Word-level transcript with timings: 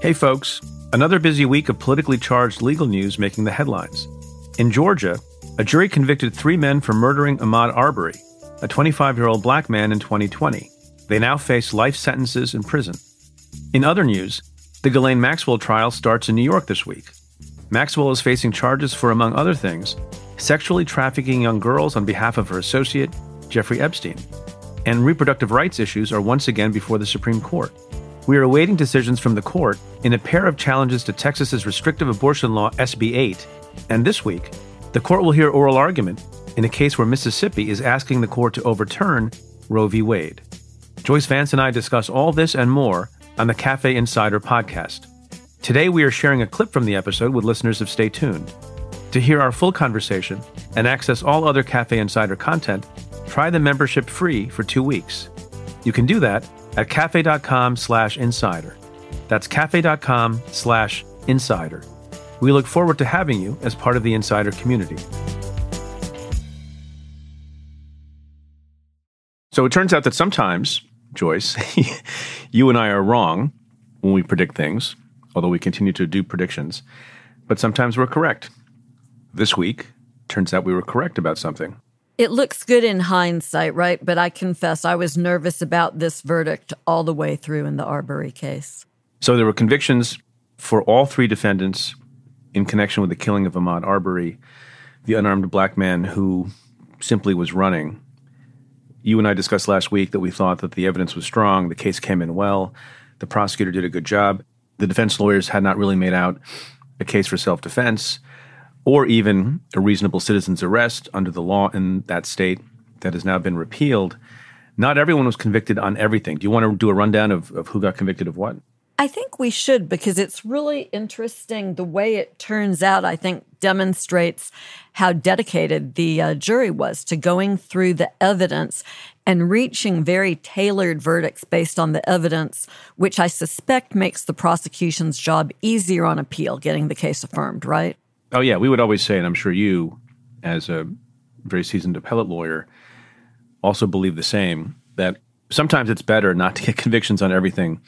Hey, 0.00 0.14
folks. 0.14 0.62
Another 0.94 1.18
busy 1.18 1.44
week 1.44 1.68
of 1.68 1.78
politically 1.78 2.16
charged 2.16 2.62
legal 2.62 2.86
news 2.86 3.18
making 3.18 3.44
the 3.44 3.50
headlines. 3.50 4.08
In 4.58 4.70
Georgia, 4.70 5.18
a 5.58 5.62
jury 5.62 5.90
convicted 5.90 6.32
three 6.32 6.56
men 6.56 6.80
for 6.80 6.94
murdering 6.94 7.36
Ahmaud 7.36 7.76
Arbery, 7.76 8.14
a 8.62 8.66
25 8.66 9.18
year 9.18 9.26
old 9.26 9.42
black 9.42 9.68
man 9.68 9.92
in 9.92 9.98
2020. 9.98 10.70
They 11.08 11.18
now 11.18 11.36
face 11.36 11.74
life 11.74 11.96
sentences 11.96 12.54
in 12.54 12.62
prison. 12.62 12.94
In 13.74 13.84
other 13.84 14.02
news, 14.02 14.40
the 14.82 14.88
Ghislaine 14.88 15.20
Maxwell 15.20 15.58
trial 15.58 15.90
starts 15.90 16.30
in 16.30 16.34
New 16.34 16.50
York 16.50 16.66
this 16.66 16.86
week. 16.86 17.10
Maxwell 17.68 18.10
is 18.10 18.22
facing 18.22 18.52
charges 18.52 18.94
for, 18.94 19.10
among 19.10 19.34
other 19.34 19.54
things, 19.54 19.96
sexually 20.38 20.86
trafficking 20.86 21.42
young 21.42 21.60
girls 21.60 21.94
on 21.94 22.06
behalf 22.06 22.38
of 22.38 22.48
her 22.48 22.58
associate, 22.58 23.14
Jeffrey 23.50 23.82
Epstein. 23.82 24.16
And 24.86 25.04
reproductive 25.04 25.50
rights 25.50 25.78
issues 25.78 26.10
are 26.10 26.22
once 26.22 26.48
again 26.48 26.72
before 26.72 26.96
the 26.96 27.04
Supreme 27.04 27.42
Court. 27.42 27.70
We 28.30 28.36
are 28.36 28.42
awaiting 28.42 28.76
decisions 28.76 29.18
from 29.18 29.34
the 29.34 29.42
court 29.42 29.76
in 30.04 30.12
a 30.12 30.18
pair 30.18 30.46
of 30.46 30.56
challenges 30.56 31.02
to 31.02 31.12
Texas's 31.12 31.66
restrictive 31.66 32.08
abortion 32.08 32.54
law, 32.54 32.70
SB 32.70 33.16
8. 33.16 33.44
And 33.88 34.04
this 34.04 34.24
week, 34.24 34.52
the 34.92 35.00
court 35.00 35.24
will 35.24 35.32
hear 35.32 35.50
oral 35.50 35.76
argument 35.76 36.24
in 36.56 36.64
a 36.64 36.68
case 36.68 36.96
where 36.96 37.08
Mississippi 37.08 37.70
is 37.70 37.80
asking 37.80 38.20
the 38.20 38.28
court 38.28 38.54
to 38.54 38.62
overturn 38.62 39.32
Roe 39.68 39.88
v. 39.88 40.02
Wade. 40.02 40.42
Joyce 41.02 41.26
Vance 41.26 41.52
and 41.52 41.60
I 41.60 41.72
discuss 41.72 42.08
all 42.08 42.30
this 42.32 42.54
and 42.54 42.70
more 42.70 43.10
on 43.36 43.48
the 43.48 43.52
Cafe 43.52 43.96
Insider 43.96 44.38
podcast. 44.38 45.08
Today, 45.60 45.88
we 45.88 46.04
are 46.04 46.12
sharing 46.12 46.40
a 46.40 46.46
clip 46.46 46.72
from 46.72 46.84
the 46.84 46.94
episode 46.94 47.34
with 47.34 47.44
listeners 47.44 47.80
of 47.80 47.90
Stay 47.90 48.08
Tuned. 48.08 48.54
To 49.10 49.20
hear 49.20 49.40
our 49.40 49.50
full 49.50 49.72
conversation 49.72 50.40
and 50.76 50.86
access 50.86 51.24
all 51.24 51.48
other 51.48 51.64
Cafe 51.64 51.98
Insider 51.98 52.36
content, 52.36 52.86
try 53.26 53.50
the 53.50 53.58
membership 53.58 54.08
free 54.08 54.48
for 54.48 54.62
two 54.62 54.84
weeks. 54.84 55.30
You 55.82 55.92
can 55.92 56.06
do 56.06 56.20
that 56.20 56.48
at 56.76 56.88
cafe.com 56.88 57.76
slash 57.76 58.16
insider. 58.16 58.76
That's 59.28 59.46
cafe.com 59.46 60.40
slash 60.48 61.04
insider. 61.26 61.82
We 62.40 62.52
look 62.52 62.66
forward 62.66 62.98
to 62.98 63.04
having 63.04 63.40
you 63.40 63.58
as 63.62 63.74
part 63.74 63.96
of 63.96 64.02
the 64.02 64.14
insider 64.14 64.52
community. 64.52 64.96
So 69.52 69.64
it 69.64 69.72
turns 69.72 69.92
out 69.92 70.04
that 70.04 70.14
sometimes, 70.14 70.80
Joyce, 71.12 71.56
you 72.50 72.68
and 72.68 72.78
I 72.78 72.88
are 72.88 73.02
wrong 73.02 73.52
when 74.00 74.12
we 74.12 74.22
predict 74.22 74.56
things 74.56 74.96
although 75.34 75.48
we 75.48 75.58
continue 75.58 75.92
to 75.92 76.06
do 76.06 76.22
predictions. 76.22 76.82
But 77.46 77.58
sometimes 77.58 77.96
we're 77.96 78.06
correct. 78.06 78.50
This 79.34 79.56
week, 79.56 79.86
turns 80.28 80.52
out 80.52 80.64
we 80.64 80.74
were 80.74 80.82
correct 80.82 81.18
about 81.18 81.38
something. 81.38 81.80
It 82.20 82.30
looks 82.30 82.64
good 82.64 82.84
in 82.84 83.00
hindsight, 83.00 83.74
right? 83.74 83.98
But 84.04 84.18
I 84.18 84.28
confess 84.28 84.84
I 84.84 84.94
was 84.94 85.16
nervous 85.16 85.62
about 85.62 86.00
this 86.00 86.20
verdict 86.20 86.74
all 86.86 87.02
the 87.02 87.14
way 87.14 87.34
through 87.34 87.64
in 87.64 87.78
the 87.78 87.84
Arbery 87.84 88.30
case. 88.30 88.84
So 89.22 89.38
there 89.38 89.46
were 89.46 89.54
convictions 89.54 90.18
for 90.58 90.82
all 90.82 91.06
three 91.06 91.26
defendants 91.26 91.94
in 92.52 92.66
connection 92.66 93.00
with 93.00 93.08
the 93.08 93.16
killing 93.16 93.46
of 93.46 93.54
Ahmaud 93.54 93.86
Arbery, 93.86 94.36
the 95.06 95.14
unarmed 95.14 95.50
black 95.50 95.78
man 95.78 96.04
who 96.04 96.48
simply 97.00 97.32
was 97.32 97.54
running. 97.54 98.02
You 99.00 99.18
and 99.18 99.26
I 99.26 99.32
discussed 99.32 99.66
last 99.66 99.90
week 99.90 100.10
that 100.10 100.20
we 100.20 100.30
thought 100.30 100.58
that 100.58 100.72
the 100.72 100.86
evidence 100.86 101.16
was 101.16 101.24
strong, 101.24 101.70
the 101.70 101.74
case 101.74 102.00
came 102.00 102.20
in 102.20 102.34
well, 102.34 102.74
the 103.20 103.26
prosecutor 103.26 103.70
did 103.70 103.84
a 103.84 103.88
good 103.88 104.04
job 104.04 104.42
the 104.80 104.86
defense 104.86 105.20
lawyers 105.20 105.48
had 105.48 105.62
not 105.62 105.76
really 105.76 105.94
made 105.94 106.14
out 106.14 106.40
a 106.98 107.04
case 107.04 107.26
for 107.26 107.36
self 107.36 107.60
defense 107.60 108.18
or 108.84 109.06
even 109.06 109.60
a 109.74 109.80
reasonable 109.80 110.20
citizen's 110.20 110.62
arrest 110.62 111.08
under 111.12 111.30
the 111.30 111.42
law 111.42 111.68
in 111.70 112.02
that 112.06 112.26
state 112.26 112.60
that 113.00 113.14
has 113.14 113.24
now 113.24 113.38
been 113.38 113.56
repealed. 113.56 114.16
Not 114.76 114.98
everyone 114.98 115.26
was 115.26 115.36
convicted 115.36 115.78
on 115.78 115.96
everything. 115.96 116.36
Do 116.36 116.44
you 116.44 116.50
want 116.50 116.64
to 116.64 116.76
do 116.76 116.88
a 116.88 116.94
rundown 116.94 117.30
of, 117.30 117.50
of 117.52 117.68
who 117.68 117.80
got 117.80 117.96
convicted 117.96 118.26
of 118.26 118.36
what? 118.36 118.56
I 118.98 119.08
think 119.08 119.38
we 119.38 119.48
should 119.48 119.88
because 119.88 120.18
it's 120.18 120.44
really 120.44 120.82
interesting. 120.92 121.76
The 121.76 121.84
way 121.84 122.16
it 122.16 122.38
turns 122.38 122.82
out, 122.82 123.02
I 123.02 123.16
think, 123.16 123.44
demonstrates 123.58 124.52
how 124.92 125.14
dedicated 125.14 125.94
the 125.94 126.20
uh, 126.20 126.34
jury 126.34 126.70
was 126.70 127.02
to 127.04 127.16
going 127.16 127.56
through 127.56 127.94
the 127.94 128.10
evidence 128.22 128.84
and 129.24 129.48
reaching 129.48 130.04
very 130.04 130.36
tailored 130.36 131.00
verdicts 131.00 131.44
based 131.44 131.78
on 131.78 131.92
the 131.92 132.06
evidence, 132.06 132.66
which 132.96 133.18
I 133.18 133.26
suspect 133.26 133.94
makes 133.94 134.24
the 134.24 134.34
prosecution's 134.34 135.16
job 135.16 135.50
easier 135.62 136.04
on 136.04 136.18
appeal, 136.18 136.58
getting 136.58 136.88
the 136.88 136.94
case 136.94 137.24
affirmed, 137.24 137.64
right? 137.64 137.96
Oh, 138.32 138.40
yeah. 138.40 138.56
We 138.56 138.68
would 138.68 138.80
always 138.80 139.02
say, 139.02 139.18
and 139.18 139.26
I'm 139.26 139.34
sure 139.34 139.52
you, 139.52 140.00
as 140.42 140.68
a 140.68 140.86
very 141.44 141.64
seasoned 141.64 141.96
appellate 141.96 142.28
lawyer, 142.28 142.66
also 143.62 143.86
believe 143.86 144.16
the 144.16 144.22
same 144.22 144.76
that 144.96 145.18
sometimes 145.50 145.90
it's 145.90 146.02
better 146.02 146.34
not 146.34 146.56
to 146.56 146.62
get 146.62 146.76
convictions 146.76 147.22
on 147.22 147.32
everything 147.32 147.80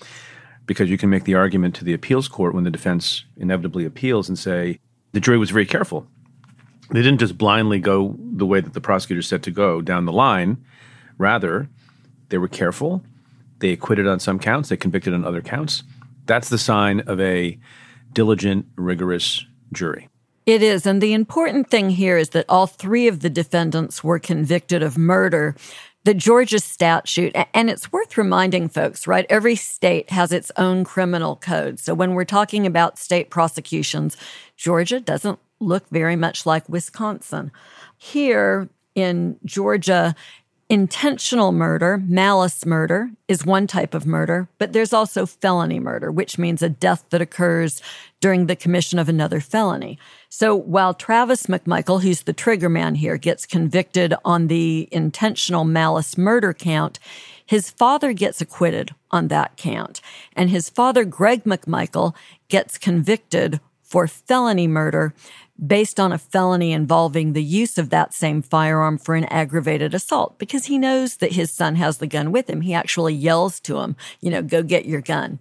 because 0.67 0.91
you 0.91 0.99
can 0.99 1.11
make 1.11 1.25
the 1.25 1.35
argument 1.35 1.75
to 1.77 1.85
the 1.85 1.93
appeals 1.93 2.29
court 2.29 2.55
when 2.55 2.65
the 2.65 2.71
defense 2.71 3.25
inevitably 3.37 3.85
appeals 3.85 4.29
and 4.29 4.39
say 4.39 4.79
the 5.13 5.21
jury 5.21 5.39
was 5.39 5.51
very 5.51 5.67
careful. 5.67 6.07
They 6.91 7.03
didn't 7.03 7.21
just 7.21 7.39
blindly 7.39 7.79
go 7.79 8.17
the 8.19 8.47
way 8.47 8.61
that 8.61 8.75
the 8.75 8.81
prosecutor 8.81 9.23
said 9.23 9.43
to 9.45 9.51
go 9.51 9.81
down 9.81 10.05
the 10.05 10.13
line. 10.13 10.65
Rather, 11.19 11.69
they 12.29 12.39
were 12.39 12.49
careful. 12.49 13.03
They 13.59 13.71
acquitted 13.71 14.07
on 14.07 14.19
some 14.21 14.39
counts, 14.39 14.69
they 14.69 14.77
convicted 14.77 15.15
on 15.15 15.25
other 15.25 15.41
counts. 15.41 15.85
That's 16.27 16.49
the 16.49 16.59
sign 16.59 17.01
of 17.01 17.21
a 17.21 17.59
diligent, 18.13 18.67
rigorous 18.77 19.45
jury. 19.73 20.09
It 20.45 20.63
is. 20.63 20.87
And 20.87 21.01
the 21.01 21.13
important 21.13 21.71
thing 21.71 21.91
here 21.91 22.19
is 22.19 22.31
that 22.31 22.47
all 22.49 22.67
three 22.67 23.07
of 23.07 23.21
the 23.21 23.31
defendants 23.31 24.03
were 24.03 24.19
convicted 24.19 24.83
of 24.83 24.99
murder 24.99 25.55
the 26.05 26.15
Georgia 26.15 26.59
statute, 26.59 27.33
and 27.55 27.71
it's 27.71 27.93
worth 27.93 28.19
reminding 28.19 28.69
folks, 28.69 29.07
right? 29.07 29.25
Every 29.31 29.55
state 29.55 30.11
has 30.11 30.33
its 30.33 30.51
own 30.57 30.85
criminal 30.85 31.37
code. 31.37 31.79
So 31.79 31.95
when 31.95 32.15
we're 32.15 32.25
talking 32.25 32.67
about 32.67 32.99
state 32.99 33.31
prosecutions, 33.31 34.17
Georgia 34.57 34.99
doesn't 34.99 35.39
look 35.61 35.89
very 35.91 36.17
much 36.17 36.45
like 36.45 36.69
Wisconsin. 36.69 37.53
Here 37.99 38.69
in 38.97 39.39
Georgia, 39.45 40.17
Intentional 40.73 41.53
murder, 41.53 42.03
malice 42.03 42.65
murder, 42.65 43.11
is 43.29 43.45
one 43.45 43.67
type 43.67 43.93
of 43.93 44.07
murder, 44.07 44.49
but 44.57 44.73
there's 44.73 44.95
also 44.95 45.27
felony 45.27 45.79
murder, 45.79 46.11
which 46.11 46.39
means 46.39 46.63
a 46.63 46.71
death 46.71 47.05
that 47.11 47.21
occurs 47.21 47.83
during 48.21 48.47
the 48.47 48.57
commission 48.57 48.99
of 48.99 49.07
another 49.07 49.39
felony. 49.39 49.99
So 50.31 50.57
while 50.57 50.95
Travis 50.95 51.45
McMichael, 51.45 52.01
who's 52.01 52.23
the 52.23 52.33
trigger 52.33 52.71
man 52.71 52.95
here, 52.95 53.19
gets 53.19 53.45
convicted 53.45 54.15
on 54.25 54.47
the 54.47 54.89
intentional 54.91 55.65
malice 55.65 56.17
murder 56.17 56.55
count, 56.55 56.99
his 57.45 57.71
father 57.71 58.15
gets 58.15 58.41
acquitted 58.41 58.95
on 59.11 59.29
that 59.29 59.59
count. 59.59 60.01
And 60.35 60.49
his 60.49 60.71
father, 60.71 61.05
Greg 61.05 61.45
McMichael, 61.45 62.15
gets 62.49 62.79
convicted 62.79 63.61
for 63.93 64.09
felony 64.09 64.67
murder 64.67 65.13
based 65.65 66.01
on 66.01 66.13
a 66.13 66.19
felony 66.19 66.73
involving 66.73 67.35
the 67.35 67.45
use 67.45 67.77
of 67.77 67.91
that 67.91 68.15
same 68.15 68.41
firearm 68.41 68.97
for 68.97 69.15
an 69.15 69.27
aggravated 69.27 69.93
assault 69.93 70.39
because 70.39 70.65
he 70.65 70.79
knows 70.79 71.19
that 71.19 71.33
his 71.33 71.53
son 71.53 71.77
has 71.77 71.99
the 71.99 72.07
gun 72.07 72.33
with 72.33 72.49
him. 72.49 72.63
He 72.63 72.73
actually 72.73 73.13
yells 73.13 73.61
to 73.61 73.81
him, 73.81 73.95
you 74.23 74.31
know, 74.31 74.41
go 74.41 74.63
get 74.63 74.87
your 74.87 75.03
gun. 75.03 75.39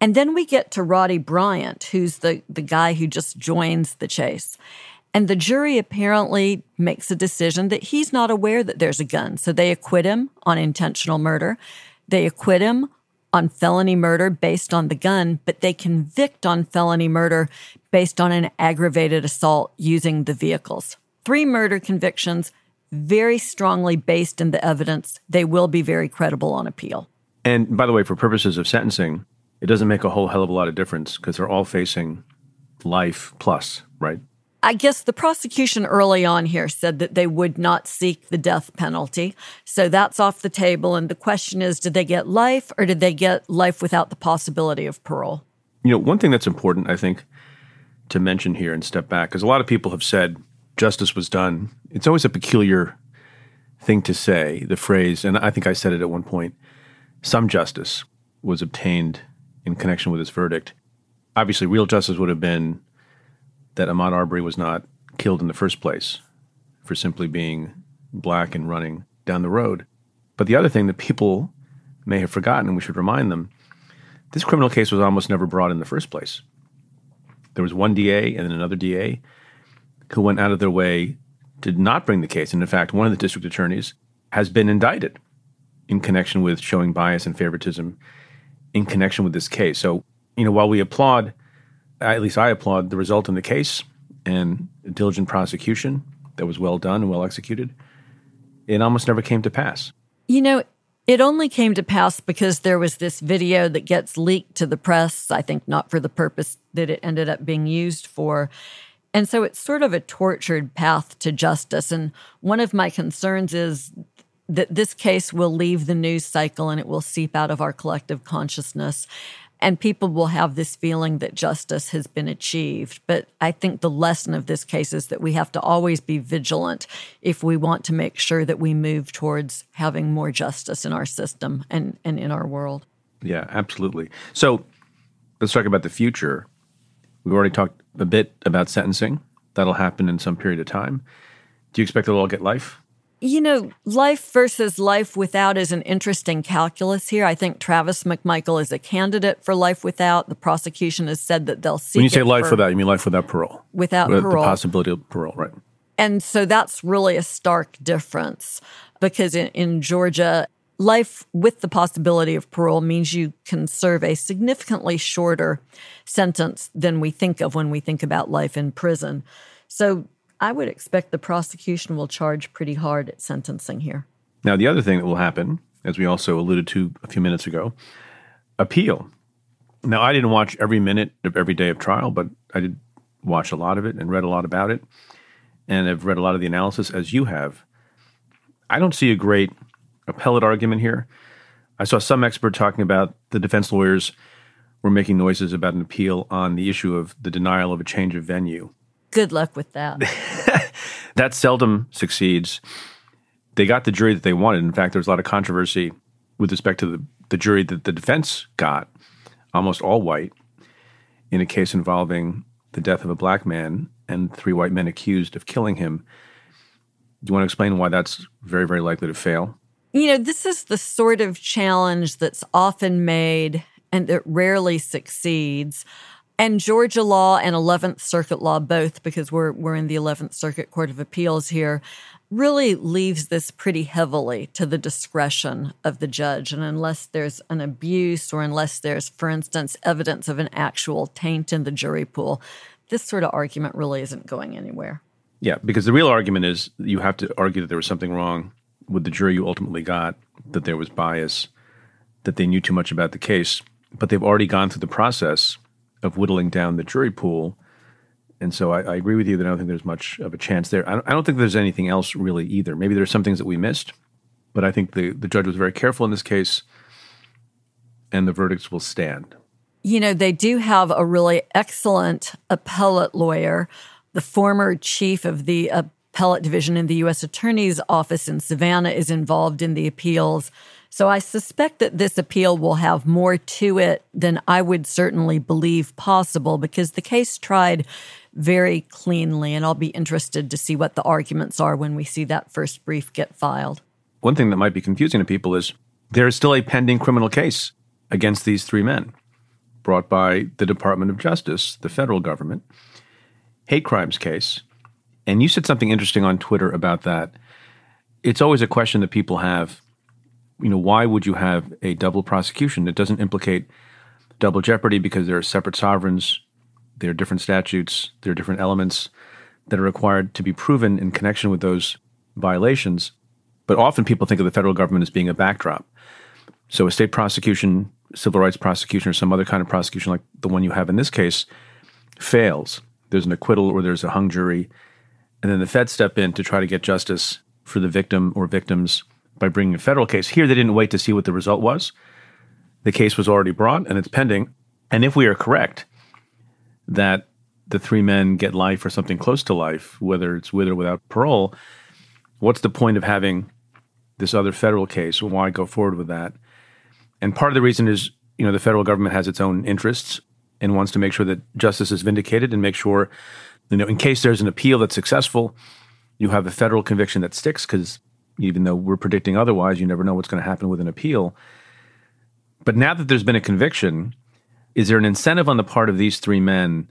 And 0.00 0.14
then 0.14 0.34
we 0.34 0.46
get 0.46 0.70
to 0.72 0.84
Roddie 0.84 1.18
Bryan, 1.18 1.76
who's 1.90 2.18
the, 2.18 2.42
the 2.48 2.62
guy 2.62 2.94
who 2.94 3.08
just 3.08 3.38
joins 3.38 3.96
the 3.96 4.06
chase. 4.06 4.56
And 5.12 5.26
the 5.26 5.36
jury 5.36 5.76
apparently 5.76 6.62
makes 6.78 7.10
a 7.10 7.16
decision 7.16 7.68
that 7.68 7.82
he's 7.82 8.12
not 8.12 8.30
aware 8.30 8.62
that 8.62 8.78
there's 8.78 9.00
a 9.00 9.04
gun. 9.04 9.36
So 9.36 9.52
they 9.52 9.72
acquit 9.72 10.04
him 10.04 10.30
on 10.44 10.58
intentional 10.58 11.18
murder. 11.18 11.58
They 12.06 12.24
acquit 12.24 12.60
him 12.60 12.88
on 13.34 13.48
felony 13.48 13.96
murder 13.96 14.30
based 14.30 14.72
on 14.72 14.88
the 14.88 14.94
gun, 14.94 15.40
but 15.44 15.60
they 15.60 15.74
convict 15.74 16.46
on 16.46 16.64
felony 16.64 17.08
murder 17.08 17.48
based 17.90 18.20
on 18.20 18.30
an 18.30 18.50
aggravated 18.58 19.24
assault 19.24 19.74
using 19.76 20.24
the 20.24 20.32
vehicles. 20.32 20.96
Three 21.24 21.44
murder 21.44 21.80
convictions, 21.80 22.52
very 22.92 23.38
strongly 23.38 23.96
based 23.96 24.40
in 24.40 24.52
the 24.52 24.64
evidence. 24.64 25.18
They 25.28 25.44
will 25.44 25.66
be 25.66 25.82
very 25.82 26.08
credible 26.08 26.52
on 26.52 26.68
appeal. 26.68 27.08
And 27.44 27.76
by 27.76 27.86
the 27.86 27.92
way, 27.92 28.04
for 28.04 28.14
purposes 28.14 28.56
of 28.56 28.68
sentencing, 28.68 29.26
it 29.60 29.66
doesn't 29.66 29.88
make 29.88 30.04
a 30.04 30.10
whole 30.10 30.28
hell 30.28 30.44
of 30.44 30.48
a 30.48 30.52
lot 30.52 30.68
of 30.68 30.76
difference 30.76 31.16
because 31.16 31.36
they're 31.36 31.48
all 31.48 31.64
facing 31.64 32.22
life 32.84 33.34
plus, 33.40 33.82
right? 33.98 34.20
I 34.64 34.72
guess 34.72 35.02
the 35.02 35.12
prosecution 35.12 35.84
early 35.84 36.24
on 36.24 36.46
here 36.46 36.68
said 36.70 36.98
that 36.98 37.14
they 37.14 37.26
would 37.26 37.58
not 37.58 37.86
seek 37.86 38.30
the 38.30 38.38
death 38.38 38.74
penalty. 38.78 39.36
So 39.66 39.90
that's 39.90 40.18
off 40.18 40.40
the 40.40 40.48
table. 40.48 40.96
And 40.96 41.10
the 41.10 41.14
question 41.14 41.60
is 41.60 41.78
did 41.78 41.92
they 41.92 42.04
get 42.04 42.26
life 42.26 42.72
or 42.78 42.86
did 42.86 43.00
they 43.00 43.12
get 43.12 43.48
life 43.50 43.82
without 43.82 44.08
the 44.08 44.16
possibility 44.16 44.86
of 44.86 45.04
parole? 45.04 45.44
You 45.82 45.90
know, 45.90 45.98
one 45.98 46.18
thing 46.18 46.30
that's 46.30 46.46
important, 46.46 46.88
I 46.88 46.96
think, 46.96 47.24
to 48.08 48.18
mention 48.18 48.54
here 48.54 48.72
and 48.72 48.82
step 48.82 49.06
back, 49.06 49.28
because 49.28 49.42
a 49.42 49.46
lot 49.46 49.60
of 49.60 49.66
people 49.66 49.90
have 49.90 50.02
said 50.02 50.38
justice 50.78 51.14
was 51.14 51.28
done. 51.28 51.70
It's 51.90 52.06
always 52.06 52.24
a 52.24 52.30
peculiar 52.30 52.98
thing 53.80 54.00
to 54.02 54.14
say, 54.14 54.64
the 54.64 54.76
phrase, 54.76 55.26
and 55.26 55.36
I 55.36 55.50
think 55.50 55.66
I 55.66 55.74
said 55.74 55.92
it 55.92 56.00
at 56.00 56.08
one 56.08 56.22
point 56.22 56.54
some 57.20 57.48
justice 57.48 58.04
was 58.42 58.62
obtained 58.62 59.20
in 59.66 59.74
connection 59.74 60.10
with 60.10 60.22
this 60.22 60.30
verdict. 60.30 60.72
Obviously, 61.36 61.66
real 61.66 61.86
justice 61.86 62.16
would 62.16 62.28
have 62.30 62.40
been 62.40 62.80
that 63.74 63.88
Ahmaud 63.88 64.12
Arbery 64.12 64.40
was 64.40 64.58
not 64.58 64.86
killed 65.18 65.40
in 65.40 65.48
the 65.48 65.54
first 65.54 65.80
place 65.80 66.20
for 66.84 66.94
simply 66.94 67.26
being 67.26 67.72
black 68.12 68.54
and 68.54 68.68
running 68.68 69.04
down 69.24 69.42
the 69.42 69.48
road. 69.48 69.86
But 70.36 70.46
the 70.46 70.56
other 70.56 70.68
thing 70.68 70.86
that 70.86 70.98
people 70.98 71.50
may 72.06 72.18
have 72.20 72.30
forgotten, 72.30 72.66
and 72.66 72.76
we 72.76 72.82
should 72.82 72.96
remind 72.96 73.30
them, 73.30 73.50
this 74.32 74.44
criminal 74.44 74.70
case 74.70 74.90
was 74.90 75.00
almost 75.00 75.30
never 75.30 75.46
brought 75.46 75.70
in 75.70 75.78
the 75.78 75.84
first 75.84 76.10
place. 76.10 76.42
There 77.54 77.62
was 77.62 77.72
one 77.72 77.94
DA 77.94 78.34
and 78.34 78.44
then 78.44 78.52
another 78.52 78.76
DA 78.76 79.20
who 80.12 80.20
went 80.20 80.40
out 80.40 80.50
of 80.50 80.58
their 80.58 80.70
way 80.70 81.16
to 81.62 81.72
not 81.72 82.04
bring 82.04 82.20
the 82.20 82.26
case. 82.26 82.52
And 82.52 82.62
in 82.62 82.66
fact, 82.66 82.92
one 82.92 83.06
of 83.06 83.12
the 83.12 83.16
district 83.16 83.46
attorneys 83.46 83.94
has 84.32 84.48
been 84.48 84.68
indicted 84.68 85.18
in 85.88 86.00
connection 86.00 86.42
with 86.42 86.60
showing 86.60 86.92
bias 86.92 87.26
and 87.26 87.36
favoritism 87.38 87.96
in 88.72 88.84
connection 88.84 89.24
with 89.24 89.32
this 89.32 89.48
case. 89.48 89.78
So, 89.78 90.04
you 90.36 90.44
know, 90.44 90.50
while 90.50 90.68
we 90.68 90.80
applaud, 90.80 91.32
at 92.00 92.22
least 92.22 92.38
I 92.38 92.50
applaud 92.50 92.90
the 92.90 92.96
result 92.96 93.28
in 93.28 93.34
the 93.34 93.42
case 93.42 93.82
and 94.26 94.68
diligent 94.92 95.28
prosecution 95.28 96.04
that 96.36 96.46
was 96.46 96.58
well 96.58 96.78
done 96.78 97.02
and 97.02 97.10
well 97.10 97.24
executed, 97.24 97.74
it 98.66 98.80
almost 98.80 99.06
never 99.06 99.22
came 99.22 99.42
to 99.42 99.50
pass. 99.50 99.92
You 100.26 100.42
know, 100.42 100.64
it 101.06 101.20
only 101.20 101.48
came 101.48 101.74
to 101.74 101.82
pass 101.82 102.20
because 102.20 102.60
there 102.60 102.78
was 102.78 102.96
this 102.96 103.20
video 103.20 103.68
that 103.68 103.84
gets 103.84 104.16
leaked 104.16 104.54
to 104.56 104.66
the 104.66 104.76
press, 104.76 105.30
I 105.30 105.42
think 105.42 105.68
not 105.68 105.90
for 105.90 106.00
the 106.00 106.08
purpose 106.08 106.56
that 106.72 106.88
it 106.88 107.00
ended 107.02 107.28
up 107.28 107.44
being 107.44 107.66
used 107.66 108.06
for. 108.06 108.48
And 109.12 109.28
so 109.28 109.42
it's 109.42 109.58
sort 109.58 109.82
of 109.82 109.92
a 109.92 110.00
tortured 110.00 110.74
path 110.74 111.18
to 111.20 111.30
justice. 111.30 111.92
And 111.92 112.12
one 112.40 112.58
of 112.58 112.74
my 112.74 112.90
concerns 112.90 113.52
is 113.52 113.92
that 114.48 114.74
this 114.74 114.92
case 114.92 115.32
will 115.32 115.54
leave 115.54 115.86
the 115.86 115.94
news 115.94 116.24
cycle 116.24 116.70
and 116.70 116.80
it 116.80 116.86
will 116.86 117.00
seep 117.00 117.36
out 117.36 117.50
of 117.50 117.60
our 117.60 117.72
collective 117.72 118.24
consciousness. 118.24 119.06
And 119.64 119.80
people 119.80 120.10
will 120.10 120.26
have 120.26 120.56
this 120.56 120.76
feeling 120.76 121.18
that 121.18 121.34
justice 121.34 121.88
has 121.88 122.06
been 122.06 122.28
achieved. 122.28 123.00
But 123.06 123.30
I 123.40 123.50
think 123.50 123.80
the 123.80 123.88
lesson 123.88 124.34
of 124.34 124.44
this 124.44 124.62
case 124.62 124.92
is 124.92 125.06
that 125.06 125.22
we 125.22 125.32
have 125.32 125.50
to 125.52 125.60
always 125.60 126.02
be 126.02 126.18
vigilant 126.18 126.86
if 127.22 127.42
we 127.42 127.56
want 127.56 127.82
to 127.84 127.94
make 127.94 128.18
sure 128.18 128.44
that 128.44 128.58
we 128.58 128.74
move 128.74 129.10
towards 129.10 129.64
having 129.72 130.12
more 130.12 130.30
justice 130.30 130.84
in 130.84 130.92
our 130.92 131.06
system 131.06 131.64
and, 131.70 131.98
and 132.04 132.20
in 132.20 132.30
our 132.30 132.46
world. 132.46 132.84
Yeah, 133.22 133.46
absolutely. 133.48 134.10
So 134.34 134.66
let's 135.40 135.54
talk 135.54 135.64
about 135.64 135.82
the 135.82 135.88
future. 135.88 136.46
We've 137.24 137.32
already 137.32 137.48
talked 137.48 137.80
a 137.98 138.04
bit 138.04 138.34
about 138.44 138.68
sentencing. 138.68 139.18
That'll 139.54 139.72
happen 139.72 140.10
in 140.10 140.18
some 140.18 140.36
period 140.36 140.60
of 140.60 140.66
time. 140.66 141.02
Do 141.72 141.80
you 141.80 141.84
expect 141.84 142.06
they'll 142.06 142.16
all 142.16 142.26
get 142.26 142.42
life? 142.42 142.82
You 143.24 143.40
know, 143.40 143.70
life 143.86 144.32
versus 144.32 144.78
life 144.78 145.16
without 145.16 145.56
is 145.56 145.72
an 145.72 145.80
interesting 145.80 146.42
calculus 146.42 147.08
here. 147.08 147.24
I 147.24 147.34
think 147.34 147.58
Travis 147.58 148.04
McMichael 148.04 148.60
is 148.60 148.70
a 148.70 148.78
candidate 148.78 149.42
for 149.42 149.54
life 149.54 149.82
without. 149.82 150.28
The 150.28 150.34
prosecution 150.34 151.06
has 151.06 151.22
said 151.22 151.46
that 151.46 151.62
they'll 151.62 151.78
seek. 151.78 152.00
When 152.00 152.02
you 152.02 152.10
say 152.10 152.22
life 152.22 152.44
for, 152.44 152.50
without, 152.50 152.68
you 152.68 152.76
mean 152.76 152.86
life 152.86 153.06
without 153.06 153.26
parole? 153.26 153.62
Without 153.72 154.10
parole. 154.10 154.42
The 154.42 154.46
possibility 154.46 154.90
of 154.90 155.08
parole, 155.08 155.32
right. 155.36 155.52
And 155.96 156.22
so 156.22 156.44
that's 156.44 156.84
really 156.84 157.16
a 157.16 157.22
stark 157.22 157.78
difference 157.82 158.60
because 159.00 159.34
in, 159.34 159.46
in 159.54 159.80
Georgia, 159.80 160.46
life 160.76 161.24
with 161.32 161.62
the 161.62 161.68
possibility 161.68 162.34
of 162.34 162.50
parole 162.50 162.82
means 162.82 163.14
you 163.14 163.32
can 163.46 163.66
serve 163.66 164.04
a 164.04 164.16
significantly 164.16 164.98
shorter 164.98 165.62
sentence 166.04 166.70
than 166.74 167.00
we 167.00 167.10
think 167.10 167.40
of 167.40 167.54
when 167.54 167.70
we 167.70 167.80
think 167.80 168.02
about 168.02 168.30
life 168.30 168.58
in 168.58 168.70
prison. 168.70 169.22
So 169.66 170.08
I 170.40 170.52
would 170.52 170.68
expect 170.68 171.10
the 171.10 171.18
prosecution 171.18 171.96
will 171.96 172.08
charge 172.08 172.52
pretty 172.52 172.74
hard 172.74 173.08
at 173.08 173.20
sentencing 173.20 173.80
here. 173.80 174.06
Now, 174.44 174.56
the 174.56 174.66
other 174.66 174.82
thing 174.82 174.98
that 174.98 175.06
will 175.06 175.16
happen, 175.16 175.60
as 175.84 175.98
we 175.98 176.06
also 176.06 176.38
alluded 176.38 176.66
to 176.68 176.92
a 177.02 177.08
few 177.08 177.22
minutes 177.22 177.46
ago, 177.46 177.72
appeal. 178.58 179.10
Now, 179.82 180.02
I 180.02 180.12
didn't 180.12 180.30
watch 180.30 180.56
every 180.60 180.80
minute 180.80 181.12
of 181.24 181.36
every 181.36 181.54
day 181.54 181.68
of 181.68 181.78
trial, 181.78 182.10
but 182.10 182.28
I 182.52 182.60
did 182.60 182.78
watch 183.22 183.52
a 183.52 183.56
lot 183.56 183.78
of 183.78 183.86
it 183.86 183.96
and 183.96 184.10
read 184.10 184.24
a 184.24 184.28
lot 184.28 184.44
about 184.44 184.70
it, 184.70 184.82
and 185.66 185.88
I've 185.88 186.04
read 186.04 186.18
a 186.18 186.22
lot 186.22 186.34
of 186.34 186.40
the 186.40 186.46
analysis 186.46 186.90
as 186.90 187.12
you 187.12 187.24
have. 187.24 187.64
I 188.68 188.78
don't 188.78 188.94
see 188.94 189.10
a 189.10 189.16
great 189.16 189.50
appellate 190.06 190.44
argument 190.44 190.80
here. 190.80 191.06
I 191.78 191.84
saw 191.84 191.98
some 191.98 192.22
expert 192.22 192.54
talking 192.54 192.82
about 192.82 193.14
the 193.30 193.40
defense 193.40 193.72
lawyers 193.72 194.12
were 194.82 194.90
making 194.90 195.16
noises 195.16 195.52
about 195.52 195.74
an 195.74 195.80
appeal 195.80 196.26
on 196.30 196.54
the 196.54 196.68
issue 196.68 196.96
of 196.96 197.16
the 197.20 197.30
denial 197.30 197.72
of 197.72 197.80
a 197.80 197.84
change 197.84 198.14
of 198.14 198.24
venue. 198.24 198.72
Good 199.14 199.32
luck 199.32 199.56
with 199.56 199.72
that. 199.72 200.00
that 201.14 201.34
seldom 201.34 201.86
succeeds. 201.90 202.60
They 203.54 203.64
got 203.64 203.84
the 203.84 203.92
jury 203.92 204.12
that 204.12 204.24
they 204.24 204.32
wanted. 204.32 204.64
In 204.64 204.72
fact, 204.72 204.92
there 204.92 205.00
was 205.00 205.06
a 205.06 205.10
lot 205.10 205.20
of 205.20 205.24
controversy 205.24 205.92
with 206.38 206.50
respect 206.50 206.80
to 206.80 206.86
the, 206.86 207.04
the 207.28 207.36
jury 207.36 207.62
that 207.62 207.84
the 207.84 207.92
defense 207.92 208.48
got, 208.56 208.88
almost 209.54 209.80
all 209.82 210.02
white, 210.02 210.32
in 211.30 211.40
a 211.40 211.46
case 211.46 211.74
involving 211.74 212.44
the 212.72 212.80
death 212.80 213.04
of 213.04 213.10
a 213.10 213.14
black 213.14 213.46
man 213.46 213.88
and 214.08 214.34
three 214.34 214.52
white 214.52 214.72
men 214.72 214.88
accused 214.88 215.36
of 215.36 215.46
killing 215.46 215.76
him. 215.76 216.04
Do 217.22 217.30
you 217.30 217.34
want 217.34 217.42
to 217.42 217.46
explain 217.46 217.78
why 217.78 217.88
that's 217.88 218.26
very, 218.42 218.66
very 218.66 218.80
likely 218.80 219.06
to 219.06 219.14
fail? 219.14 219.56
You 219.92 220.08
know, 220.08 220.18
this 220.18 220.44
is 220.44 220.64
the 220.64 220.76
sort 220.76 221.20
of 221.20 221.40
challenge 221.40 222.16
that's 222.16 222.42
often 222.52 223.04
made 223.04 223.64
and 223.92 224.08
that 224.08 224.22
rarely 224.24 224.78
succeeds 224.78 225.84
and 226.38 226.58
Georgia 226.58 227.02
law 227.02 227.38
and 227.38 227.54
11th 227.54 228.00
Circuit 228.00 228.42
law, 228.42 228.58
both 228.58 229.02
because 229.02 229.30
we're, 229.30 229.52
we're 229.52 229.76
in 229.76 229.86
the 229.86 229.94
11th 229.94 230.34
Circuit 230.34 230.70
Court 230.70 230.90
of 230.90 230.98
Appeals 230.98 231.48
here, 231.48 231.80
really 232.30 232.74
leaves 232.74 233.28
this 233.28 233.52
pretty 233.52 233.84
heavily 233.84 234.48
to 234.48 234.66
the 234.66 234.78
discretion 234.78 235.72
of 235.84 236.00
the 236.00 236.08
judge. 236.08 236.52
And 236.52 236.62
unless 236.62 237.06
there's 237.06 237.40
an 237.50 237.60
abuse 237.60 238.32
or 238.32 238.42
unless 238.42 238.80
there's, 238.80 239.10
for 239.10 239.28
instance, 239.28 239.76
evidence 239.84 240.28
of 240.28 240.40
an 240.40 240.48
actual 240.52 241.06
taint 241.06 241.52
in 241.52 241.62
the 241.62 241.70
jury 241.70 242.04
pool, 242.04 242.42
this 242.88 243.02
sort 243.02 243.22
of 243.22 243.30
argument 243.32 243.76
really 243.76 244.02
isn't 244.02 244.26
going 244.26 244.56
anywhere. 244.56 245.02
Yeah, 245.40 245.56
because 245.64 245.84
the 245.84 245.92
real 245.92 246.08
argument 246.08 246.46
is 246.46 246.70
you 246.78 246.98
have 246.98 247.16
to 247.18 247.32
argue 247.38 247.62
that 247.62 247.68
there 247.68 247.76
was 247.76 247.86
something 247.86 248.12
wrong 248.12 248.50
with 248.88 249.04
the 249.04 249.10
jury 249.10 249.34
you 249.34 249.46
ultimately 249.46 249.82
got, 249.82 250.16
that 250.50 250.64
there 250.64 250.76
was 250.76 250.88
bias, 250.88 251.48
that 252.24 252.36
they 252.36 252.46
knew 252.46 252.60
too 252.60 252.72
much 252.72 252.90
about 252.90 253.12
the 253.12 253.18
case. 253.18 253.62
But 253.96 254.08
they've 254.08 254.22
already 254.22 254.46
gone 254.46 254.70
through 254.70 254.80
the 254.80 254.86
process 254.88 255.58
of 256.04 256.16
whittling 256.16 256.50
down 256.50 256.76
the 256.76 256.84
jury 256.84 257.10
pool. 257.10 257.58
And 258.40 258.52
so 258.54 258.72
I, 258.72 258.82
I, 258.82 258.96
agree 258.96 259.16
with 259.16 259.26
you 259.26 259.36
that 259.38 259.46
I 259.46 259.48
don't 259.48 259.56
think 259.56 259.68
there's 259.68 259.84
much 259.84 260.18
of 260.20 260.34
a 260.34 260.38
chance 260.38 260.68
there. 260.68 260.86
I 260.88 260.92
don't, 260.92 261.08
I 261.08 261.12
don't, 261.12 261.24
think 261.24 261.38
there's 261.38 261.56
anything 261.56 261.88
else 261.88 262.14
really 262.14 262.46
either. 262.46 262.76
Maybe 262.76 262.94
there's 262.94 263.10
some 263.10 263.24
things 263.24 263.38
that 263.38 263.46
we 263.46 263.56
missed, 263.56 263.94
but 264.52 264.64
I 264.64 264.70
think 264.70 264.92
the, 264.92 265.12
the 265.12 265.28
judge 265.28 265.46
was 265.46 265.56
very 265.56 265.72
careful 265.72 266.04
in 266.04 266.10
this 266.10 266.22
case, 266.22 266.62
and 268.12 268.28
the 268.28 268.32
verdicts 268.32 268.70
will 268.70 268.80
stand. 268.80 269.34
You 269.82 269.98
know, 269.98 270.14
they 270.14 270.32
do 270.32 270.58
have 270.58 270.92
a 270.94 271.04
really 271.04 271.42
excellent 271.54 272.32
appellate 272.50 273.14
lawyer, 273.14 273.68
the 274.12 274.20
former 274.20 274.76
chief 274.76 275.24
of 275.24 275.46
the 275.46 275.68
appellate 275.68 276.42
division 276.42 276.76
in 276.76 276.86
the 276.86 276.96
U.S. 276.96 277.22
Attorney's 277.22 277.80
Office 277.88 278.28
in 278.28 278.40
Savannah 278.40 278.90
is 278.90 279.10
involved 279.10 279.62
in 279.62 279.74
the 279.74 279.86
appeals. 279.86 280.50
So 280.96 281.08
I 281.08 281.18
suspect 281.18 281.80
that 281.80 281.98
this 281.98 282.18
appeal 282.18 282.56
will 282.56 282.76
have 282.76 283.04
more 283.04 283.36
to 283.36 283.78
it 283.78 284.04
than 284.14 284.40
I 284.46 284.62
would 284.62 284.86
certainly 284.86 285.40
believe 285.40 285.96
possible 285.96 286.56
because 286.56 286.92
the 286.92 287.02
case 287.02 287.36
tried 287.36 287.84
very 288.32 288.82
cleanly, 288.82 289.54
and 289.54 289.64
I'll 289.64 289.74
be 289.74 289.88
interested 289.88 290.52
to 290.52 290.56
see 290.56 290.76
what 290.76 290.94
the 290.94 291.02
arguments 291.02 291.58
are 291.58 291.74
when 291.74 291.96
we 291.96 292.04
see 292.04 292.22
that 292.26 292.52
first 292.52 292.84
brief 292.84 293.12
get 293.12 293.34
filed. 293.34 293.82
One 294.20 294.36
thing 294.36 294.50
that 294.50 294.56
might 294.56 294.72
be 294.72 294.80
confusing 294.80 295.18
to 295.18 295.24
people 295.24 295.56
is 295.56 295.72
there 296.12 296.28
is 296.28 296.36
still 296.36 296.54
a 296.54 296.62
pending 296.62 297.00
criminal 297.00 297.28
case 297.28 297.72
against 298.12 298.44
these 298.44 298.62
three 298.62 298.84
men 298.84 299.12
brought 299.82 300.08
by 300.08 300.46
the 300.58 300.64
Department 300.64 301.10
of 301.10 301.18
Justice, 301.18 301.74
the 301.80 301.88
federal 301.88 302.20
government, 302.20 302.62
hate 303.66 303.84
crimes 303.84 304.16
case. 304.16 304.60
And 305.26 305.42
you 305.42 305.48
said 305.48 305.66
something 305.66 305.90
interesting 305.90 306.22
on 306.22 306.38
Twitter 306.38 306.70
about 306.70 307.02
that. 307.02 307.32
It's 308.22 308.40
always 308.40 308.62
a 308.62 308.68
question 308.68 309.00
that 309.00 309.10
people 309.10 309.38
have 309.38 309.80
you 310.60 310.68
know, 310.68 310.78
why 310.78 311.06
would 311.06 311.26
you 311.26 311.34
have 311.34 311.72
a 311.82 311.94
double 311.94 312.22
prosecution? 312.22 312.88
It 312.88 312.94
doesn't 312.94 313.20
implicate 313.20 313.66
double 314.38 314.60
jeopardy 314.60 314.98
because 314.98 315.26
there 315.26 315.36
are 315.36 315.42
separate 315.42 315.76
sovereigns, 315.76 316.40
there 316.98 317.10
are 317.10 317.14
different 317.14 317.40
statutes, 317.40 318.10
there 318.22 318.32
are 318.32 318.34
different 318.34 318.60
elements 318.60 319.08
that 319.68 319.78
are 319.78 319.84
required 319.84 320.34
to 320.34 320.42
be 320.42 320.52
proven 320.52 320.98
in 320.98 321.10
connection 321.10 321.50
with 321.50 321.60
those 321.60 321.96
violations. 322.36 323.12
But 323.66 323.78
often 323.78 324.04
people 324.04 324.26
think 324.26 324.40
of 324.40 324.44
the 324.44 324.50
federal 324.50 324.74
government 324.74 325.02
as 325.02 325.10
being 325.10 325.28
a 325.28 325.34
backdrop. 325.34 325.86
So 326.68 326.86
a 326.86 326.90
state 326.90 327.12
prosecution, 327.12 327.90
civil 328.14 328.40
rights 328.40 328.56
prosecution, 328.56 329.10
or 329.10 329.14
some 329.14 329.32
other 329.32 329.44
kind 329.44 329.60
of 329.60 329.68
prosecution 329.68 330.12
like 330.12 330.22
the 330.40 330.48
one 330.48 330.62
you 330.62 330.72
have 330.72 330.88
in 330.88 330.96
this 330.96 331.10
case 331.10 331.46
fails. 332.18 332.80
There's 333.10 333.26
an 333.26 333.32
acquittal 333.32 333.68
or 333.68 333.82
there's 333.82 334.04
a 334.04 334.10
hung 334.10 334.28
jury. 334.28 334.68
And 335.42 335.50
then 335.50 335.60
the 335.60 335.66
feds 335.66 335.92
step 335.92 336.18
in 336.18 336.32
to 336.34 336.42
try 336.42 336.60
to 336.60 336.66
get 336.66 336.82
justice 336.82 337.38
for 337.64 337.80
the 337.80 337.88
victim 337.88 338.32
or 338.36 338.46
victims 338.46 339.04
by 339.38 339.48
bringing 339.48 339.74
a 339.74 339.78
federal 339.78 340.06
case. 340.06 340.28
Here, 340.28 340.46
they 340.46 340.54
didn't 340.54 340.74
wait 340.74 340.90
to 340.90 340.98
see 340.98 341.12
what 341.12 341.24
the 341.24 341.32
result 341.32 341.60
was. 341.60 341.92
The 342.84 342.92
case 342.92 343.16
was 343.16 343.28
already 343.28 343.50
brought 343.50 343.86
and 343.88 343.98
it's 343.98 344.08
pending. 344.08 344.54
And 344.90 345.04
if 345.04 345.16
we 345.16 345.26
are 345.26 345.34
correct 345.34 345.86
that 346.86 347.28
the 347.66 347.78
three 347.78 348.02
men 348.02 348.36
get 348.36 348.54
life 348.54 348.84
or 348.84 348.90
something 348.90 349.18
close 349.18 349.42
to 349.44 349.54
life, 349.54 350.00
whether 350.00 350.36
it's 350.36 350.52
with 350.52 350.68
or 350.68 350.74
without 350.74 351.00
parole, 351.08 351.54
what's 352.38 352.60
the 352.60 352.68
point 352.68 352.96
of 352.96 353.04
having 353.04 353.50
this 354.18 354.34
other 354.34 354.52
federal 354.52 354.86
case? 354.86 355.22
Why 355.22 355.50
go 355.50 355.66
forward 355.66 355.96
with 355.96 356.08
that? 356.08 356.34
And 357.20 357.34
part 357.34 357.50
of 357.50 357.54
the 357.54 357.62
reason 357.62 357.88
is, 357.88 358.10
you 358.36 358.44
know, 358.44 358.52
the 358.52 358.58
federal 358.58 358.84
government 358.84 359.14
has 359.14 359.26
its 359.26 359.40
own 359.40 359.64
interests 359.64 360.20
and 360.60 360.76
wants 360.76 360.92
to 360.92 360.98
make 360.98 361.12
sure 361.12 361.26
that 361.26 361.40
justice 361.56 361.90
is 361.90 362.02
vindicated 362.02 362.52
and 362.52 362.60
make 362.60 362.74
sure, 362.74 363.10
you 363.70 363.76
know, 363.76 363.86
in 363.86 363.96
case 363.96 364.22
there's 364.22 364.40
an 364.40 364.48
appeal 364.48 364.78
that's 364.78 364.94
successful, 364.94 365.56
you 366.18 366.28
have 366.28 366.46
a 366.46 366.50
federal 366.50 366.82
conviction 366.82 367.22
that 367.22 367.34
sticks 367.34 367.66
because 367.66 367.98
even 368.38 368.64
though 368.64 368.74
we're 368.74 368.96
predicting 368.96 369.36
otherwise, 369.36 369.80
you 369.80 369.86
never 369.86 370.04
know 370.04 370.14
what's 370.14 370.28
going 370.28 370.42
to 370.42 370.48
happen 370.48 370.68
with 370.68 370.80
an 370.80 370.88
appeal. 370.88 371.34
But 372.64 372.76
now 372.76 372.94
that 372.94 373.08
there's 373.08 373.22
been 373.22 373.36
a 373.36 373.40
conviction, 373.40 374.14
is 374.74 374.88
there 374.88 374.98
an 374.98 375.04
incentive 375.04 375.48
on 375.48 375.56
the 375.56 375.64
part 375.64 375.88
of 375.88 375.98
these 375.98 376.18
three 376.18 376.40
men 376.40 376.88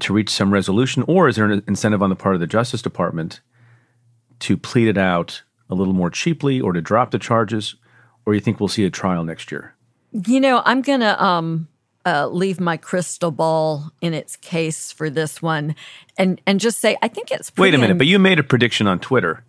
to 0.00 0.12
reach 0.12 0.30
some 0.30 0.52
resolution, 0.52 1.04
or 1.06 1.28
is 1.28 1.36
there 1.36 1.50
an 1.50 1.62
incentive 1.66 2.02
on 2.02 2.10
the 2.10 2.16
part 2.16 2.34
of 2.34 2.40
the 2.40 2.46
Justice 2.46 2.82
Department 2.82 3.40
to 4.40 4.56
plead 4.56 4.88
it 4.88 4.98
out 4.98 5.42
a 5.68 5.74
little 5.74 5.92
more 5.92 6.10
cheaply 6.10 6.60
or 6.60 6.72
to 6.72 6.80
drop 6.80 7.10
the 7.10 7.18
charges, 7.18 7.74
or 8.24 8.34
you 8.34 8.40
think 8.40 8.60
we'll 8.60 8.68
see 8.68 8.84
a 8.84 8.90
trial 8.90 9.24
next 9.24 9.50
year? 9.50 9.74
You 10.12 10.40
know, 10.40 10.62
I'm 10.64 10.82
going 10.82 11.00
to 11.00 11.22
um, 11.22 11.68
uh, 12.06 12.28
leave 12.28 12.60
my 12.60 12.76
crystal 12.76 13.30
ball 13.30 13.90
in 14.00 14.14
its 14.14 14.36
case 14.36 14.92
for 14.92 15.10
this 15.10 15.42
one 15.42 15.74
and, 16.16 16.40
and 16.46 16.60
just 16.60 16.78
say 16.78 16.96
I 17.02 17.08
think 17.08 17.30
it's 17.30 17.54
Wait 17.56 17.74
a 17.74 17.78
minute, 17.78 17.98
but 17.98 18.06
you 18.06 18.18
made 18.18 18.38
a 18.38 18.42
prediction 18.42 18.86
on 18.86 18.98
Twitter. 19.00 19.44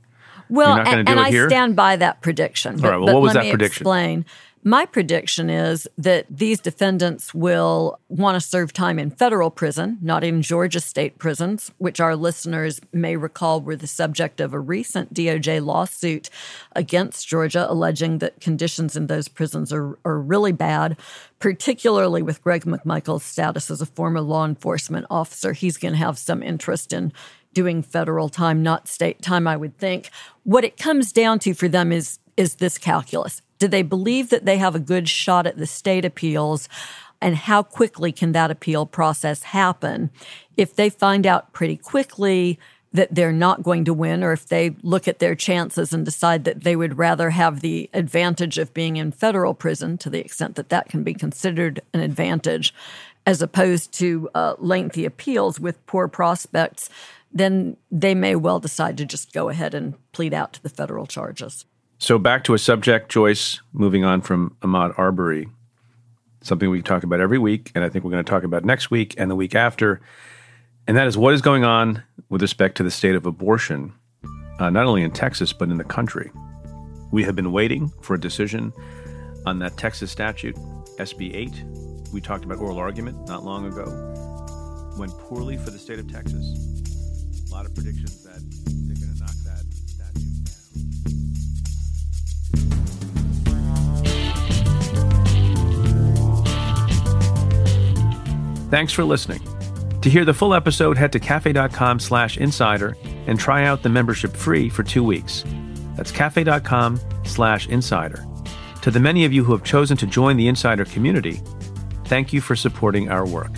Well, 0.50 0.79
and, 0.79 1.08
and 1.08 1.20
I 1.20 1.32
stand 1.48 1.75
by 1.75 1.96
that 1.98 2.22
prediction. 2.22 2.77
But, 2.77 2.86
All 2.86 2.91
right, 2.91 3.06
well, 3.06 3.13
what 3.15 3.22
was 3.22 3.34
that 3.34 3.50
prediction? 3.50 3.82
Explain. 3.82 4.25
My 4.63 4.86
prediction 4.86 5.50
is 5.50 5.88
that 5.98 6.25
these 6.29 6.60
defendants 6.60 7.34
will 7.34 7.98
want 8.10 8.36
to 8.36 8.41
serve 8.46 8.74
time 8.74 9.00
in 9.00 9.10
federal 9.10 9.50
prison, 9.50 9.98
not 10.01 10.22
in 10.22 10.41
Georgia 10.41 10.82
state 10.82 11.18
prisons, 11.18 11.72
which 11.77 12.01
our 12.01 12.13
listeners 12.13 12.82
may 12.91 13.15
recall 13.15 13.62
were 13.62 13.77
the 13.77 13.88
subject 13.88 14.41
of 14.41 14.53
a 14.53 14.60
recent 14.60 15.13
DOJ 15.13 15.65
lawsuit 15.65 16.29
against 16.75 17.25
Georgia, 17.25 17.72
alleging 17.72 18.18
that 18.18 18.41
conditions 18.41 18.98
in 18.98 19.08
those 19.08 19.29
prisons 19.29 19.72
are, 19.72 19.98
are 20.03 20.20
really 20.20 20.51
bad, 20.51 20.98
particularly 21.39 22.22
with 22.22 22.44
Greg 22.44 22.65
McMichael's 22.65 23.24
status 23.24 23.72
as 23.72 23.82
a 23.82 23.86
former 23.86 24.20
law 24.20 24.46
enforcement 24.46 25.06
officer. 25.10 25.53
He's 25.53 25.77
going 25.77 25.94
to 25.94 26.00
have 26.00 26.18
some 26.18 26.44
interest 26.44 26.91
in 26.91 27.13
doing 27.53 27.82
federal 27.82 28.29
time, 28.29 28.63
not 28.63 28.88
state 28.88 29.22
time, 29.22 29.48
I 29.48 29.58
would 29.58 29.77
think. 29.77 30.10
What 30.44 30.63
it 30.63 30.77
comes 30.77 31.12
down 31.12 31.39
to 31.39 31.53
for 31.53 31.68
them 31.68 31.91
is 31.91 32.20
is 32.38 32.56
this 32.56 32.77
calculus. 32.77 33.41
Do 33.58 33.68
they 33.68 33.82
believe 33.82 34.29
that 34.29 34.46
they 34.46 34.58
have 34.58 34.74
a 34.74 34.79
good 34.79 35.10
shot 35.10 35.46
at 35.46 35.58
the 35.58 35.68
state 35.68 36.06
appeals? 36.06 36.70
And 37.22 37.36
how 37.36 37.63
quickly 37.63 38.13
can 38.13 38.32
that 38.32 38.50
appeal 38.50 38.86
process 38.86 39.44
happen? 39.44 40.10
If 40.56 40.74
they 40.74 40.89
find 40.89 41.27
out 41.27 41.51
pretty 41.51 41.75
quickly 41.75 42.58
that 42.94 43.13
they're 43.13 43.34
not 43.34 43.62
going 43.62 43.86
to 43.86 43.94
win, 43.94 44.24
or 44.24 44.32
if 44.32 44.48
they 44.48 44.75
look 44.82 45.08
at 45.08 45.20
their 45.20 45.36
chances 45.36 45.94
and 45.94 46.06
decide 46.06 46.44
that 46.46 46.63
they 46.63 46.75
would 46.75 46.98
rather 46.98 47.29
have 47.29 47.60
the 47.60 47.89
advantage 47.94 48.58
of 48.58 48.74
being 48.74 48.98
in 48.98 49.12
federal 49.12 49.53
prison, 49.53 49.98
to 49.98 50.10
the 50.10 50.20
extent 50.20 50.56
that 50.56 50.70
that 50.70 50.89
can 50.89 51.03
be 51.03 51.13
considered 51.13 51.82
an 51.94 52.00
advantage, 52.00 52.74
as 53.27 53.41
opposed 53.41 53.91
to 53.91 54.29
uh, 54.34 54.56
lengthy 54.58 55.06
appeals 55.06 55.60
with 55.60 55.86
poor 55.86 56.08
prospects, 56.08 56.89
then 57.31 57.77
they 57.91 58.15
may 58.15 58.36
well 58.36 58.59
decide 58.59 58.98
to 58.98 59.05
just 59.05 59.33
go 59.33 59.50
ahead 59.50 59.74
and 59.74 59.95
plead 60.12 60.33
out 60.33 60.53
to 60.53 60.63
the 60.63 60.69
federal 60.69 61.05
charges. 61.05 61.65
So 62.00 62.17
back 62.17 62.43
to 62.45 62.53
a 62.53 62.57
subject, 62.57 63.12
Joyce, 63.12 63.59
moving 63.74 64.03
on 64.03 64.21
from 64.21 64.55
Ahmaud 64.62 64.98
Arbery, 64.98 65.50
something 66.41 66.69
we 66.69 66.81
talk 66.81 67.03
about 67.03 67.19
every 67.19 67.38
week, 67.38 67.71
and 67.75 67.83
I 67.83 67.89
think 67.89 68.05
we're 68.05 68.12
going 68.12 68.24
to 68.24 68.29
talk 68.29 68.43
about 68.43 68.63
next 68.63 68.89
week 68.89 69.15
and 69.17 69.29
the 69.29 69.36
week 69.36 69.53
after, 69.53 70.00
and 70.88 70.95
that 70.95 71.07
is 71.07 71.17
what 71.17 71.33
is 71.33 71.41
going 71.41 71.65
on 71.65 72.01
with 72.29 72.41
respect 72.41 72.77
to 72.77 72.83
the 72.83 72.91
state 72.91 73.15
of 73.15 73.25
abortion, 73.25 73.93
uh, 74.59 74.69
not 74.69 74.86
only 74.86 75.03
in 75.03 75.12
Texas, 75.12 75.51
but 75.51 75.69
in 75.69 75.77
the 75.77 75.83
country. 75.83 76.31
We 77.12 77.24
have 77.24 77.36
been 77.36 77.51
waiting 77.51 77.91
for 78.01 78.13
a 78.13 78.19
decision 78.19 78.71
on 79.45 79.59
that 79.59 79.77
Texas 79.77 80.09
statute, 80.09 80.55
SB 81.00 81.36
8. 81.36 81.63
We 82.13 82.21
talked 82.21 82.45
about 82.45 82.59
oral 82.59 82.77
argument 82.77 83.27
not 83.27 83.43
long 83.43 83.65
ago. 83.65 84.95
Went 84.98 85.12
poorly 85.19 85.57
for 85.57 85.69
the 85.69 85.79
state 85.79 86.00
of 86.00 86.12
Texas. 86.12 86.79
A 87.50 87.53
lot 87.53 87.65
of 87.65 87.74
predictions 87.74 88.24
that 88.24 88.41
they're 88.88 88.96
going 88.96 89.13
to 89.13 89.20
knock 89.20 89.36
that 89.44 89.63
down 89.98 90.13
Thanks 98.70 98.94
for 98.94 99.03
listening. 99.03 99.41
To 100.01 100.10
hear 100.10 100.24
the 100.24 100.34
full 100.34 100.53
episode, 100.53 100.98
head 100.98 101.12
to 101.12 101.20
cafe.com 101.20 102.00
slash 102.00 102.38
insider 102.38 102.96
and 103.27 103.39
try 103.39 103.65
out 103.65 103.84
the 103.84 103.89
membership 103.89 104.34
free 104.34 104.70
for 104.70 104.84
two 104.84 105.03
weeks. 105.03 105.44
That's 105.98 106.12
cafe.com 106.12 107.00
slash 107.25 107.68
insider. 107.68 108.25
To 108.84 108.91
the 108.91 109.00
many 109.00 109.25
of 109.25 109.34
you 109.34 109.44
who 109.44 109.51
have 109.51 109.63
chosen 109.63 109.98
to 109.98 110.08
join 110.08 110.38
the 110.38 110.48
insider 110.48 110.86
community, 110.86 111.41
thank 112.06 112.32
you 112.32 112.39
for 112.41 112.56
supporting 112.56 113.10
our 113.10 113.25
work. 113.27 113.51